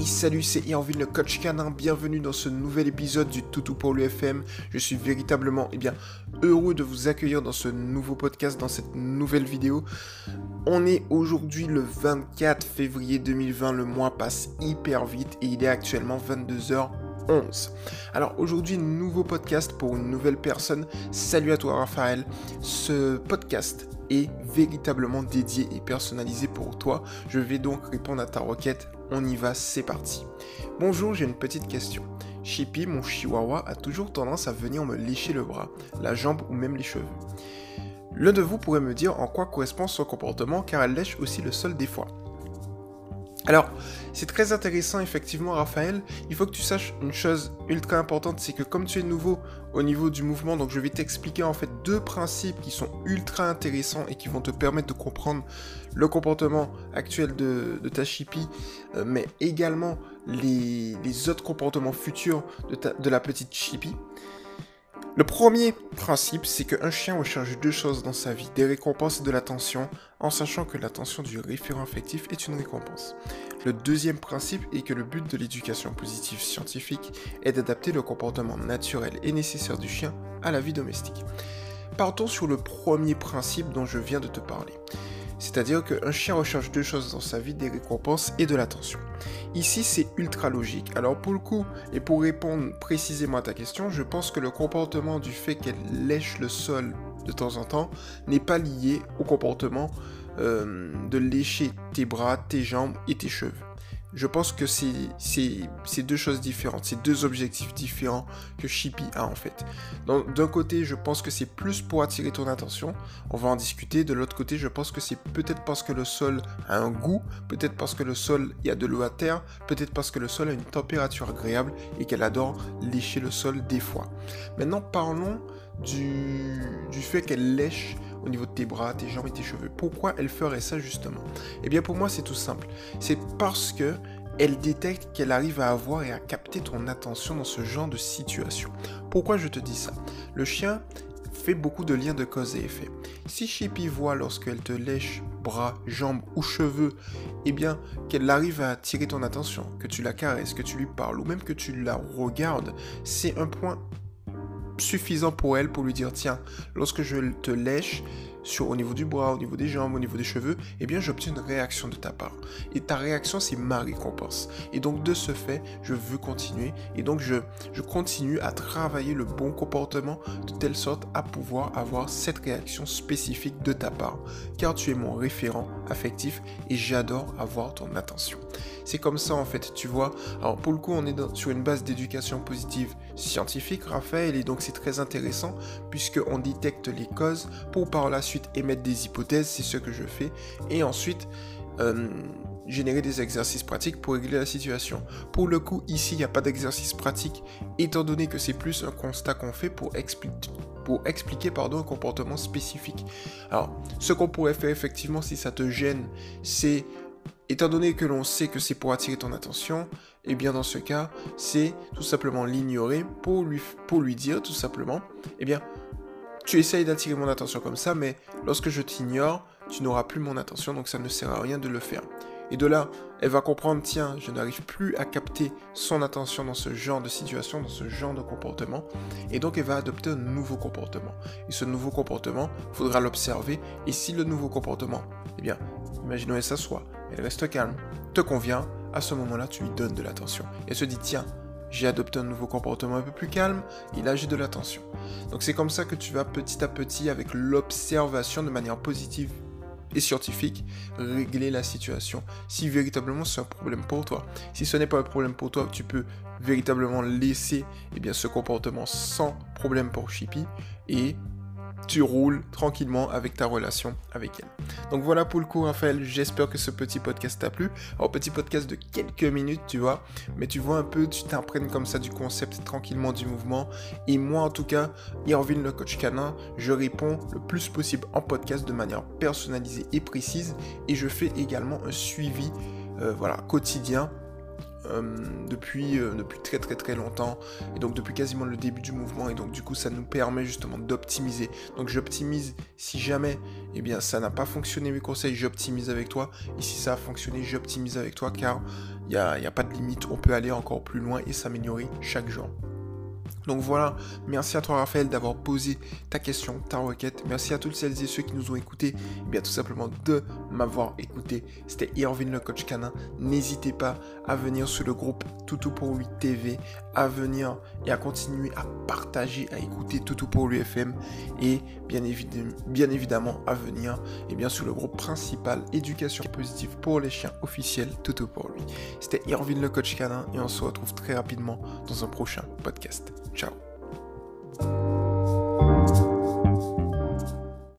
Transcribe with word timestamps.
Salut 0.00 0.42
c'est 0.42 0.66
Irvin 0.66 0.98
le 0.98 1.04
coach 1.04 1.38
canin, 1.38 1.70
bienvenue 1.70 2.18
dans 2.18 2.32
ce 2.32 2.48
nouvel 2.48 2.88
épisode 2.88 3.28
du 3.28 3.42
Toutou 3.42 3.74
pour 3.74 3.92
l'UFM. 3.92 4.42
Je 4.70 4.78
suis 4.78 4.96
véritablement 4.96 5.68
eh 5.70 5.76
bien, 5.76 5.92
heureux 6.42 6.72
de 6.72 6.82
vous 6.82 7.08
accueillir 7.08 7.42
dans 7.42 7.52
ce 7.52 7.68
nouveau 7.68 8.14
podcast, 8.14 8.58
dans 8.58 8.68
cette 8.68 8.94
nouvelle 8.94 9.44
vidéo. 9.44 9.84
On 10.66 10.86
est 10.86 11.02
aujourd'hui 11.10 11.66
le 11.66 11.82
24 11.82 12.66
février 12.66 13.18
2020, 13.18 13.72
le 13.72 13.84
mois 13.84 14.16
passe 14.16 14.48
hyper 14.60 15.04
vite 15.04 15.36
et 15.42 15.46
il 15.46 15.62
est 15.62 15.68
actuellement 15.68 16.16
22h11. 16.16 17.70
Alors 18.14 18.34
aujourd'hui, 18.38 18.78
nouveau 18.78 19.24
podcast 19.24 19.74
pour 19.74 19.94
une 19.96 20.10
nouvelle 20.10 20.38
personne. 20.38 20.86
Salut 21.10 21.52
à 21.52 21.58
toi 21.58 21.76
Raphaël. 21.76 22.24
Ce 22.62 23.18
podcast 23.18 23.90
est 24.08 24.30
véritablement 24.54 25.22
dédié 25.22 25.68
et 25.70 25.80
personnalisé 25.80 26.46
pour 26.46 26.78
toi. 26.78 27.02
Je 27.28 27.38
vais 27.38 27.58
donc 27.58 27.86
répondre 27.90 28.22
à 28.22 28.26
ta 28.26 28.40
requête 28.40 28.88
on 29.14 29.24
y 29.24 29.36
va, 29.36 29.54
c'est 29.54 29.82
parti. 29.82 30.24
Bonjour, 30.80 31.14
j'ai 31.14 31.24
une 31.24 31.34
petite 31.34 31.68
question. 31.68 32.02
Chippy, 32.42 32.86
mon 32.86 33.02
chihuahua, 33.02 33.64
a 33.66 33.74
toujours 33.74 34.12
tendance 34.12 34.48
à 34.48 34.52
venir 34.52 34.84
me 34.84 34.96
lécher 34.96 35.32
le 35.32 35.44
bras, 35.44 35.68
la 36.00 36.14
jambe 36.14 36.42
ou 36.50 36.54
même 36.54 36.76
les 36.76 36.82
cheveux. 36.82 37.04
L'un 38.14 38.32
de 38.32 38.42
vous 38.42 38.58
pourrait 38.58 38.80
me 38.80 38.94
dire 38.94 39.18
en 39.20 39.26
quoi 39.26 39.46
correspond 39.46 39.86
son 39.86 40.04
comportement 40.04 40.62
car 40.62 40.82
elle 40.82 40.94
lèche 40.94 41.18
aussi 41.20 41.42
le 41.42 41.52
sol 41.52 41.76
des 41.76 41.86
fois. 41.86 42.08
Alors, 43.46 43.68
c'est 44.12 44.26
très 44.26 44.52
intéressant 44.52 45.00
effectivement 45.00 45.52
Raphaël, 45.52 46.02
il 46.30 46.36
faut 46.36 46.46
que 46.46 46.52
tu 46.52 46.62
saches 46.62 46.94
une 47.02 47.12
chose 47.12 47.52
ultra 47.68 47.96
importante, 47.96 48.38
c'est 48.38 48.52
que 48.52 48.62
comme 48.62 48.84
tu 48.84 49.00
es 49.00 49.02
nouveau 49.02 49.38
au 49.72 49.82
niveau 49.82 50.10
du 50.10 50.22
mouvement, 50.22 50.56
donc 50.56 50.70
je 50.70 50.78
vais 50.78 50.90
t'expliquer 50.90 51.42
en 51.42 51.52
fait 51.52 51.68
deux 51.82 51.98
principes 51.98 52.60
qui 52.60 52.70
sont 52.70 52.88
ultra 53.04 53.48
intéressants 53.48 54.04
et 54.08 54.14
qui 54.14 54.28
vont 54.28 54.40
te 54.40 54.50
permettre 54.50 54.88
de 54.88 54.92
comprendre 54.92 55.44
le 55.94 56.08
comportement 56.08 56.70
actuel 56.94 57.34
de, 57.34 57.80
ta 57.92 58.04
chippie, 58.04 58.46
euh, 58.94 59.04
mais 59.06 59.26
également 59.40 59.98
les, 60.26 61.28
autres 61.28 61.42
comportements 61.42 61.92
futurs 61.92 62.44
de, 62.70 63.10
la 63.10 63.20
petite 63.20 63.52
chippie. 63.52 63.96
Le 65.14 65.24
premier 65.24 65.72
principe, 65.94 66.46
c'est 66.46 66.64
qu'un 66.64 66.90
chien 66.90 67.18
recherche 67.18 67.58
deux 67.60 67.70
choses 67.70 68.02
dans 68.02 68.14
sa 68.14 68.32
vie, 68.32 68.48
des 68.54 68.64
récompenses 68.64 69.20
et 69.20 69.22
de 69.22 69.30
l'attention, 69.30 69.90
en 70.20 70.30
sachant 70.30 70.64
que 70.64 70.78
l'attention 70.78 71.22
du 71.22 71.38
référent 71.38 71.82
affectif 71.82 72.28
est 72.30 72.48
une 72.48 72.56
récompense. 72.56 73.14
Le 73.66 73.74
deuxième 73.74 74.18
principe 74.18 74.62
est 74.72 74.80
que 74.80 74.94
le 74.94 75.04
but 75.04 75.30
de 75.30 75.36
l'éducation 75.36 75.92
positive 75.92 76.40
scientifique 76.40 77.12
est 77.42 77.52
d'adapter 77.52 77.92
le 77.92 78.00
comportement 78.00 78.56
naturel 78.56 79.12
et 79.22 79.32
nécessaire 79.32 79.76
du 79.76 79.88
chien 79.88 80.14
à 80.42 80.50
la 80.50 80.60
vie 80.60 80.72
domestique. 80.72 81.26
Partons 81.98 82.26
sur 82.26 82.46
le 82.46 82.56
premier 82.56 83.14
principe 83.14 83.70
dont 83.70 83.84
je 83.84 83.98
viens 83.98 84.20
de 84.20 84.28
te 84.28 84.40
parler. 84.40 84.72
C'est-à-dire 85.42 85.82
qu'un 85.82 86.12
chien 86.12 86.36
recherche 86.36 86.70
deux 86.70 86.84
choses 86.84 87.10
dans 87.10 87.20
sa 87.20 87.40
vie, 87.40 87.52
des 87.52 87.68
récompenses 87.68 88.32
et 88.38 88.46
de 88.46 88.54
l'attention. 88.54 89.00
Ici, 89.56 89.82
c'est 89.82 90.06
ultra 90.16 90.48
logique. 90.50 90.92
Alors 90.94 91.20
pour 91.20 91.32
le 91.32 91.40
coup, 91.40 91.66
et 91.92 91.98
pour 91.98 92.22
répondre 92.22 92.78
précisément 92.78 93.38
à 93.38 93.42
ta 93.42 93.52
question, 93.52 93.90
je 93.90 94.04
pense 94.04 94.30
que 94.30 94.38
le 94.38 94.52
comportement 94.52 95.18
du 95.18 95.32
fait 95.32 95.56
qu'elle 95.56 96.06
lèche 96.06 96.38
le 96.38 96.48
sol 96.48 96.94
de 97.26 97.32
temps 97.32 97.56
en 97.56 97.64
temps 97.64 97.90
n'est 98.28 98.38
pas 98.38 98.58
lié 98.58 99.02
au 99.18 99.24
comportement 99.24 99.90
euh, 100.38 100.92
de 101.10 101.18
lécher 101.18 101.72
tes 101.92 102.04
bras, 102.04 102.36
tes 102.36 102.62
jambes 102.62 102.96
et 103.08 103.16
tes 103.16 103.28
cheveux. 103.28 103.71
Je 104.14 104.26
pense 104.26 104.52
que 104.52 104.66
c'est 104.66 106.02
deux 106.02 106.16
choses 106.16 106.40
différentes, 106.40 106.84
c'est 106.84 107.02
deux 107.02 107.24
objectifs 107.24 107.72
différents 107.72 108.26
que 108.58 108.68
Chippy 108.68 109.04
a 109.14 109.24
en 109.24 109.34
fait. 109.34 109.64
D'un 110.06 110.46
côté, 110.46 110.84
je 110.84 110.94
pense 110.94 111.22
que 111.22 111.30
c'est 111.30 111.46
plus 111.46 111.80
pour 111.80 112.02
attirer 112.02 112.30
ton 112.30 112.46
attention, 112.46 112.94
on 113.30 113.36
va 113.36 113.48
en 113.48 113.56
discuter. 113.56 114.04
De 114.04 114.12
l'autre 114.12 114.36
côté, 114.36 114.58
je 114.58 114.68
pense 114.68 114.92
que 114.92 115.00
c'est 115.00 115.18
peut-être 115.18 115.64
parce 115.64 115.82
que 115.82 115.92
le 115.92 116.04
sol 116.04 116.42
a 116.68 116.78
un 116.78 116.90
goût, 116.90 117.22
peut-être 117.48 117.74
parce 117.74 117.94
que 117.94 118.02
le 118.02 118.14
sol, 118.14 118.54
il 118.62 118.68
y 118.68 118.70
a 118.70 118.74
de 118.74 118.86
l'eau 118.86 119.02
à 119.02 119.10
terre, 119.10 119.42
peut-être 119.66 119.92
parce 119.92 120.10
que 120.10 120.18
le 120.18 120.28
sol 120.28 120.50
a 120.50 120.52
une 120.52 120.64
température 120.64 121.30
agréable 121.30 121.72
et 121.98 122.04
qu'elle 122.04 122.22
adore 122.22 122.58
lécher 122.82 123.20
le 123.20 123.30
sol 123.30 123.66
des 123.66 123.80
fois. 123.80 124.10
Maintenant, 124.58 124.82
parlons 124.82 125.40
du, 125.80 127.00
fait 127.00 127.22
qu'elle 127.22 127.56
lèche 127.56 127.96
au 128.24 128.28
niveau 128.28 128.46
de 128.46 128.52
tes 128.52 128.64
bras, 128.64 128.94
tes 128.94 129.08
jambes 129.08 129.26
et 129.26 129.32
tes 129.32 129.42
cheveux. 129.42 129.70
Pourquoi 129.76 130.14
elle 130.16 130.28
ferait 130.28 130.60
ça 130.60 130.78
justement? 130.78 131.22
Eh 131.64 131.68
bien 131.68 131.82
pour 131.82 131.96
moi 131.96 132.08
c'est 132.08 132.22
tout 132.22 132.34
simple. 132.34 132.68
C'est 133.00 133.18
parce 133.38 133.72
que 133.72 133.94
elle 134.38 134.58
détecte 134.58 135.08
qu'elle 135.12 135.32
arrive 135.32 135.60
à 135.60 135.70
avoir 135.70 136.04
et 136.04 136.12
à 136.12 136.18
capter 136.18 136.60
ton 136.60 136.88
attention 136.88 137.34
dans 137.34 137.44
ce 137.44 137.62
genre 137.64 137.88
de 137.88 137.96
situation. 137.96 138.70
Pourquoi 139.10 139.36
je 139.36 139.48
te 139.48 139.58
dis 139.58 139.74
ça? 139.74 139.92
Le 140.34 140.44
chien 140.44 140.80
fait 141.32 141.54
beaucoup 141.54 141.84
de 141.84 141.94
liens 141.94 142.14
de 142.14 142.24
cause 142.24 142.56
et 142.56 142.64
effet. 142.64 142.88
Si 143.26 143.46
Chippy 143.46 143.88
voit 143.88 144.14
lorsqu'elle 144.14 144.60
te 144.60 144.72
lèche 144.72 145.22
bras, 145.42 145.74
jambes 145.86 146.22
ou 146.36 146.42
cheveux, 146.42 146.92
eh 147.44 147.52
bien 147.52 147.78
qu'elle 148.08 148.28
arrive 148.30 148.60
à 148.60 148.70
attirer 148.70 149.06
ton 149.06 149.22
attention, 149.22 149.66
que 149.80 149.86
tu 149.86 150.02
la 150.02 150.12
caresses, 150.12 150.54
que 150.54 150.62
tu 150.62 150.76
lui 150.76 150.86
parles 150.86 151.20
ou 151.20 151.24
même 151.24 151.42
que 151.42 151.52
tu 151.52 151.82
la 151.82 152.00
regardes, 152.16 152.72
c'est 153.04 153.36
un 153.38 153.46
point 153.46 153.78
suffisant 154.82 155.32
pour 155.32 155.56
elle 155.56 155.70
pour 155.70 155.84
lui 155.84 155.92
dire 155.92 156.12
tiens, 156.12 156.38
lorsque 156.74 157.02
je 157.02 157.16
te 157.42 157.50
lèche 157.50 158.02
sur 158.42 158.68
au 158.68 158.76
niveau 158.76 158.94
du 158.94 159.04
bras, 159.04 159.34
au 159.34 159.38
niveau 159.38 159.56
des 159.56 159.68
jambes, 159.68 159.94
au 159.94 159.98
niveau 159.98 160.16
des 160.16 160.24
cheveux, 160.24 160.56
eh 160.80 160.86
bien 160.86 161.00
j'obtiens 161.00 161.32
une 161.34 161.40
réaction 161.40 161.88
de 161.88 161.96
ta 161.96 162.12
part. 162.12 162.36
Et 162.74 162.80
ta 162.80 162.96
réaction, 162.96 163.40
c'est 163.40 163.56
ma 163.56 163.80
récompense. 163.80 164.48
Et 164.72 164.80
donc 164.80 165.02
de 165.02 165.14
ce 165.14 165.32
fait, 165.32 165.62
je 165.82 165.94
veux 165.94 166.18
continuer. 166.18 166.72
Et 166.96 167.02
donc 167.02 167.20
je, 167.20 167.36
je 167.72 167.82
continue 167.82 168.40
à 168.40 168.52
travailler 168.52 169.14
le 169.14 169.24
bon 169.24 169.52
comportement 169.52 170.18
de 170.46 170.52
telle 170.52 170.76
sorte 170.76 171.04
à 171.14 171.22
pouvoir 171.22 171.76
avoir 171.76 172.08
cette 172.08 172.38
réaction 172.38 172.86
spécifique 172.86 173.62
de 173.62 173.72
ta 173.72 173.90
part. 173.90 174.18
Car 174.58 174.74
tu 174.74 174.90
es 174.90 174.94
mon 174.94 175.14
référent 175.14 175.68
affectif 175.88 176.42
et 176.70 176.76
j'adore 176.76 177.34
avoir 177.38 177.74
ton 177.74 177.94
attention. 177.96 178.38
C'est 178.84 178.98
comme 178.98 179.18
ça 179.18 179.34
en 179.34 179.44
fait, 179.44 179.74
tu 179.74 179.86
vois. 179.86 180.10
Alors 180.40 180.56
pour 180.56 180.72
le 180.72 180.78
coup, 180.78 180.92
on 180.92 181.06
est 181.06 181.14
sur 181.34 181.50
une 181.50 181.62
base 181.62 181.84
d'éducation 181.84 182.40
positive 182.40 182.94
scientifique, 183.14 183.84
Raphaël, 183.84 184.34
et 184.34 184.42
donc 184.42 184.62
c'est 184.62 184.72
très 184.72 184.98
intéressant 184.98 185.54
puisqu'on 185.90 186.38
détecte 186.38 186.88
les 186.88 187.06
causes 187.06 187.48
pour 187.70 187.90
par 187.90 188.10
la 188.10 188.22
suite 188.22 188.31
émettre 188.54 188.82
des 188.82 189.06
hypothèses, 189.06 189.48
c'est 189.48 189.62
ce 189.62 189.76
que 189.76 189.92
je 189.92 190.04
fais, 190.04 190.30
et 190.70 190.82
ensuite 190.82 191.28
euh, 191.80 192.08
générer 192.66 193.02
des 193.02 193.20
exercices 193.20 193.62
pratiques 193.62 194.00
pour 194.00 194.14
régler 194.14 194.38
la 194.38 194.46
situation. 194.46 195.02
Pour 195.32 195.48
le 195.48 195.58
coup, 195.58 195.82
ici, 195.88 196.14
il 196.14 196.18
n'y 196.18 196.24
a 196.24 196.28
pas 196.28 196.40
d'exercice 196.40 196.92
pratique, 196.92 197.42
étant 197.78 198.04
donné 198.04 198.26
que 198.26 198.38
c'est 198.38 198.52
plus 198.52 198.84
un 198.84 198.90
constat 198.90 199.34
qu'on 199.34 199.52
fait 199.52 199.70
pour 199.70 199.94
expliquer 199.96 200.50
pour 200.84 201.00
expliquer 201.06 201.52
pardon, 201.52 201.78
un 201.78 201.84
comportement 201.84 202.36
spécifique. 202.36 203.06
Alors, 203.52 203.72
ce 204.00 204.12
qu'on 204.12 204.26
pourrait 204.26 204.52
faire 204.52 204.70
effectivement 204.70 205.22
si 205.22 205.36
ça 205.36 205.52
te 205.52 205.70
gêne, 205.70 206.08
c'est 206.42 206.84
Étant 207.52 207.68
donné 207.68 207.92
que 207.92 208.06
l'on 208.06 208.24
sait 208.24 208.48
que 208.48 208.58
c'est 208.58 208.74
pour 208.74 208.94
attirer 208.94 209.18
ton 209.18 209.30
attention, 209.32 209.86
et 210.24 210.30
eh 210.30 210.34
bien 210.34 210.54
dans 210.54 210.62
ce 210.62 210.78
cas, 210.78 211.10
c'est 211.36 211.74
tout 211.94 212.02
simplement 212.02 212.46
l'ignorer 212.46 213.04
pour 213.22 213.44
lui, 213.44 213.60
pour 213.88 214.00
lui 214.00 214.14
dire 214.14 214.40
tout 214.40 214.54
simplement, 214.54 215.02
eh 215.38 215.44
bien, 215.44 215.60
tu 216.44 216.58
essayes 216.58 216.84
d'attirer 216.84 217.14
mon 217.14 217.28
attention 217.28 217.60
comme 217.60 217.76
ça, 217.76 217.94
mais 217.94 218.16
lorsque 218.44 218.68
je 218.68 218.82
t'ignore, 218.82 219.46
tu 219.70 219.82
n'auras 219.82 220.04
plus 220.04 220.20
mon 220.20 220.36
attention, 220.36 220.74
donc 220.74 220.88
ça 220.88 220.98
ne 220.98 221.08
sert 221.08 221.30
à 221.30 221.40
rien 221.40 221.58
de 221.58 221.68
le 221.68 221.78
faire. 221.78 222.02
Et 222.50 222.56
de 222.58 222.66
là, 222.66 222.90
elle 223.20 223.30
va 223.30 223.40
comprendre, 223.40 223.80
tiens, 223.82 224.16
je 224.18 224.30
n'arrive 224.30 224.62
plus 224.62 224.94
à 224.96 225.06
capter 225.06 225.52
son 225.72 226.02
attention 226.02 226.44
dans 226.44 226.54
ce 226.54 226.74
genre 226.74 227.00
de 227.00 227.08
situation, 227.08 227.62
dans 227.62 227.68
ce 227.68 227.88
genre 227.88 228.12
de 228.12 228.20
comportement. 228.20 228.84
Et 229.30 229.38
donc, 229.38 229.56
elle 229.56 229.64
va 229.64 229.76
adopter 229.76 230.10
un 230.10 230.16
nouveau 230.16 230.56
comportement. 230.56 231.14
Et 231.48 231.52
ce 231.52 231.64
nouveau 231.64 231.90
comportement, 231.90 232.50
il 232.72 232.76
faudra 232.76 233.00
l'observer. 233.00 233.58
Et 233.86 233.92
si 233.92 234.12
le 234.12 234.24
nouveau 234.24 234.50
comportement, 234.50 235.02
eh 235.38 235.42
bien, 235.42 235.56
imaginons 236.04 236.36
elle 236.36 236.42
s'assoit, 236.42 236.82
elle 237.10 237.22
reste 237.22 237.48
calme, 237.48 237.74
te 238.12 238.20
convient, 238.20 238.68
à 238.92 239.00
ce 239.00 239.14
moment-là, 239.14 239.46
tu 239.46 239.62
lui 239.62 239.70
donnes 239.70 239.94
de 239.94 240.02
l'attention. 240.02 240.44
Elle 240.66 240.76
se 240.76 240.84
dit, 240.84 240.98
tiens, 240.98 241.24
j'ai 241.72 241.88
adopté 241.88 242.20
un 242.20 242.24
nouveau 242.24 242.46
comportement 242.46 242.96
un 242.96 243.02
peu 243.02 243.10
plus 243.10 243.28
calme, 243.28 243.62
là 244.04 244.14
j'ai 244.14 244.28
de 244.28 244.36
l'attention. 244.36 244.82
Donc 245.32 245.42
c'est 245.42 245.54
comme 245.54 245.70
ça 245.70 245.84
que 245.84 245.96
tu 245.96 246.12
vas 246.12 246.24
petit 246.24 246.62
à 246.62 246.68
petit, 246.68 247.10
avec 247.10 247.34
l'observation 247.34 248.44
de 248.44 248.50
manière 248.50 248.76
positive 248.76 249.30
et 249.94 250.00
scientifique, 250.00 250.64
régler 250.98 251.50
la 251.50 251.62
situation. 251.62 252.22
Si 252.46 252.68
véritablement 252.68 253.24
c'est 253.24 253.40
un 253.40 253.44
problème 253.44 253.82
pour 253.82 254.04
toi. 254.04 254.26
Si 254.52 254.64
ce 254.64 254.76
n'est 254.76 254.86
pas 254.86 254.98
un 254.98 255.02
problème 255.02 255.34
pour 255.34 255.50
toi, 255.50 255.68
tu 255.72 255.82
peux 255.82 256.04
véritablement 256.40 257.02
laisser 257.02 257.64
eh 257.96 258.00
bien, 258.00 258.12
ce 258.12 258.26
comportement 258.26 258.86
sans 258.86 259.36
problème 259.54 259.90
pour 259.90 260.10
Chippy 260.10 260.44
et 260.88 261.16
tu 261.88 262.02
roules 262.02 262.42
tranquillement 262.52 263.10
avec 263.10 263.34
ta 263.34 263.46
relation 263.46 263.96
avec 264.12 264.40
elle. 264.40 264.48
Donc 264.90 265.02
voilà 265.02 265.24
pour 265.24 265.40
le 265.40 265.46
coup, 265.46 265.62
Raphaël. 265.62 266.02
J'espère 266.04 266.48
que 266.48 266.58
ce 266.58 266.70
petit 266.70 266.98
podcast 266.98 267.40
t'a 267.40 267.50
plu. 267.50 267.70
Alors, 267.98 268.10
petit 268.10 268.30
podcast 268.30 268.68
de 268.68 268.76
quelques 268.76 269.24
minutes, 269.24 269.62
tu 269.66 269.78
vois, 269.78 270.02
mais 270.36 270.46
tu 270.46 270.58
vois 270.58 270.78
un 270.78 270.82
peu, 270.82 271.06
tu 271.06 271.24
t'imprègnes 271.24 271.68
comme 271.68 271.86
ça 271.86 271.98
du 271.98 272.10
concept 272.10 272.64
tranquillement 272.64 273.12
du 273.12 273.26
mouvement. 273.26 273.68
Et 274.06 274.18
moi, 274.18 274.42
en 274.42 274.50
tout 274.50 274.64
cas, 274.64 274.90
Irvin, 275.26 275.62
le 275.62 275.72
coach 275.72 275.98
canin, 275.98 276.34
je 276.56 276.72
réponds 276.72 277.18
le 277.32 277.40
plus 277.40 277.68
possible 277.68 278.06
en 278.12 278.20
podcast 278.20 278.66
de 278.66 278.72
manière 278.72 279.02
personnalisée 279.02 279.86
et 279.92 280.00
précise. 280.00 280.56
Et 280.88 280.94
je 280.94 281.08
fais 281.08 281.32
également 281.36 281.80
un 281.86 281.92
suivi 281.92 282.50
euh, 283.00 283.12
voilà, 283.12 283.36
quotidien 283.48 284.10
depuis, 285.48 285.98
euh, 285.98 286.14
depuis 286.14 286.40
très 286.40 286.58
très 286.58 286.74
très 286.74 286.94
longtemps 286.94 287.38
et 287.76 287.78
donc 287.78 287.94
depuis 287.94 288.14
quasiment 288.14 288.44
le 288.44 288.56
début 288.56 288.82
du 288.82 288.92
mouvement 288.92 289.28
et 289.28 289.34
donc 289.34 289.52
du 289.52 289.62
coup 289.62 289.74
ça 289.74 289.90
nous 289.90 290.02
permet 290.02 290.44
justement 290.44 290.78
d'optimiser 290.78 291.50
donc 291.76 291.88
j'optimise 291.88 292.54
si 292.76 292.98
jamais 292.98 293.38
eh 293.74 293.82
bien 293.82 294.00
ça 294.00 294.20
n'a 294.20 294.30
pas 294.30 294.46
fonctionné 294.46 294.90
mes 294.90 295.00
conseils, 295.00 295.34
j'optimise 295.34 295.90
avec 295.90 296.08
toi. 296.08 296.30
Et 296.58 296.62
si 296.62 296.78
ça 296.78 296.94
a 296.94 296.96
fonctionné, 296.96 297.42
j'optimise 297.42 297.98
avec 297.98 298.14
toi 298.14 298.30
car 298.30 298.60
il 299.08 299.08
n'y 299.08 299.14
y 299.14 299.46
a 299.46 299.50
pas 299.50 299.62
de 299.62 299.72
limite, 299.72 300.06
on 300.10 300.16
peut 300.16 300.34
aller 300.34 300.50
encore 300.50 300.82
plus 300.82 301.00
loin 301.00 301.20
et 301.26 301.32
s'améliorer 301.32 301.88
chaque 302.00 302.28
jour. 302.28 302.48
Donc 303.46 303.60
voilà, 303.60 303.96
merci 304.26 304.56
à 304.56 304.60
toi 304.60 304.76
Raphaël 304.76 305.08
d'avoir 305.08 305.34
posé 305.34 305.78
ta 306.10 306.18
question, 306.18 306.60
ta 306.68 306.78
requête. 306.78 307.24
Merci 307.28 307.54
à 307.54 307.58
toutes 307.58 307.74
celles 307.74 308.02
et 308.02 308.06
ceux 308.06 308.22
qui 308.22 308.34
nous 308.34 308.50
ont 308.50 308.56
écoutés, 308.56 308.88
et 308.88 308.94
eh 309.26 309.30
bien 309.30 309.40
tout 309.40 309.50
simplement 309.50 309.88
de 310.04 310.22
m'avoir 310.50 310.94
écouté. 310.98 311.44
C'était 311.66 311.90
Irvin 311.96 312.26
le 312.26 312.40
coach 312.40 312.64
canin. 312.64 312.92
N'hésitez 313.18 313.72
pas 313.72 313.98
à 314.26 314.36
venir 314.36 314.68
sur 314.68 314.84
le 314.84 314.94
groupe 314.94 315.24
Toutou 315.46 315.70
pour 315.70 315.94
lui 315.94 316.06
TV, 316.20 316.58
à 316.94 317.08
venir 317.08 317.58
et 317.86 317.90
à 317.90 317.96
continuer 317.96 318.50
à 318.56 318.64
partager, 318.86 319.48
à 319.52 319.58
écouter 319.58 320.00
Toutou 320.00 320.26
pour 320.26 320.48
lui 320.48 320.58
FM 320.58 320.94
et 321.40 321.60
bien, 321.88 322.04
évidemment, 322.90 323.40
à 323.46 323.54
venir 323.54 323.94
et 323.94 324.32
eh 324.32 324.34
bien 324.34 324.48
sur 324.48 324.64
le 324.64 324.72
groupe 324.72 324.96
principal 324.96 325.62
éducation 325.72 326.24
positive 326.24 326.76
pour 326.80 327.00
les 327.00 327.10
chiens 327.10 327.32
officiels 327.42 327.90
Toutou 328.02 328.26
pour 328.26 328.48
lui. 328.48 328.62
C'était 329.00 329.22
Irvin 329.26 329.60
le 329.60 329.68
coach 329.68 329.96
canin 329.96 330.26
et 330.34 330.40
on 330.40 330.48
se 330.48 330.64
retrouve 330.64 330.94
très 330.94 331.14
rapidement 331.14 331.60
dans 331.86 332.04
un 332.04 332.08
prochain 332.08 332.42
podcast. 332.62 333.12
Tchau. 333.34 333.52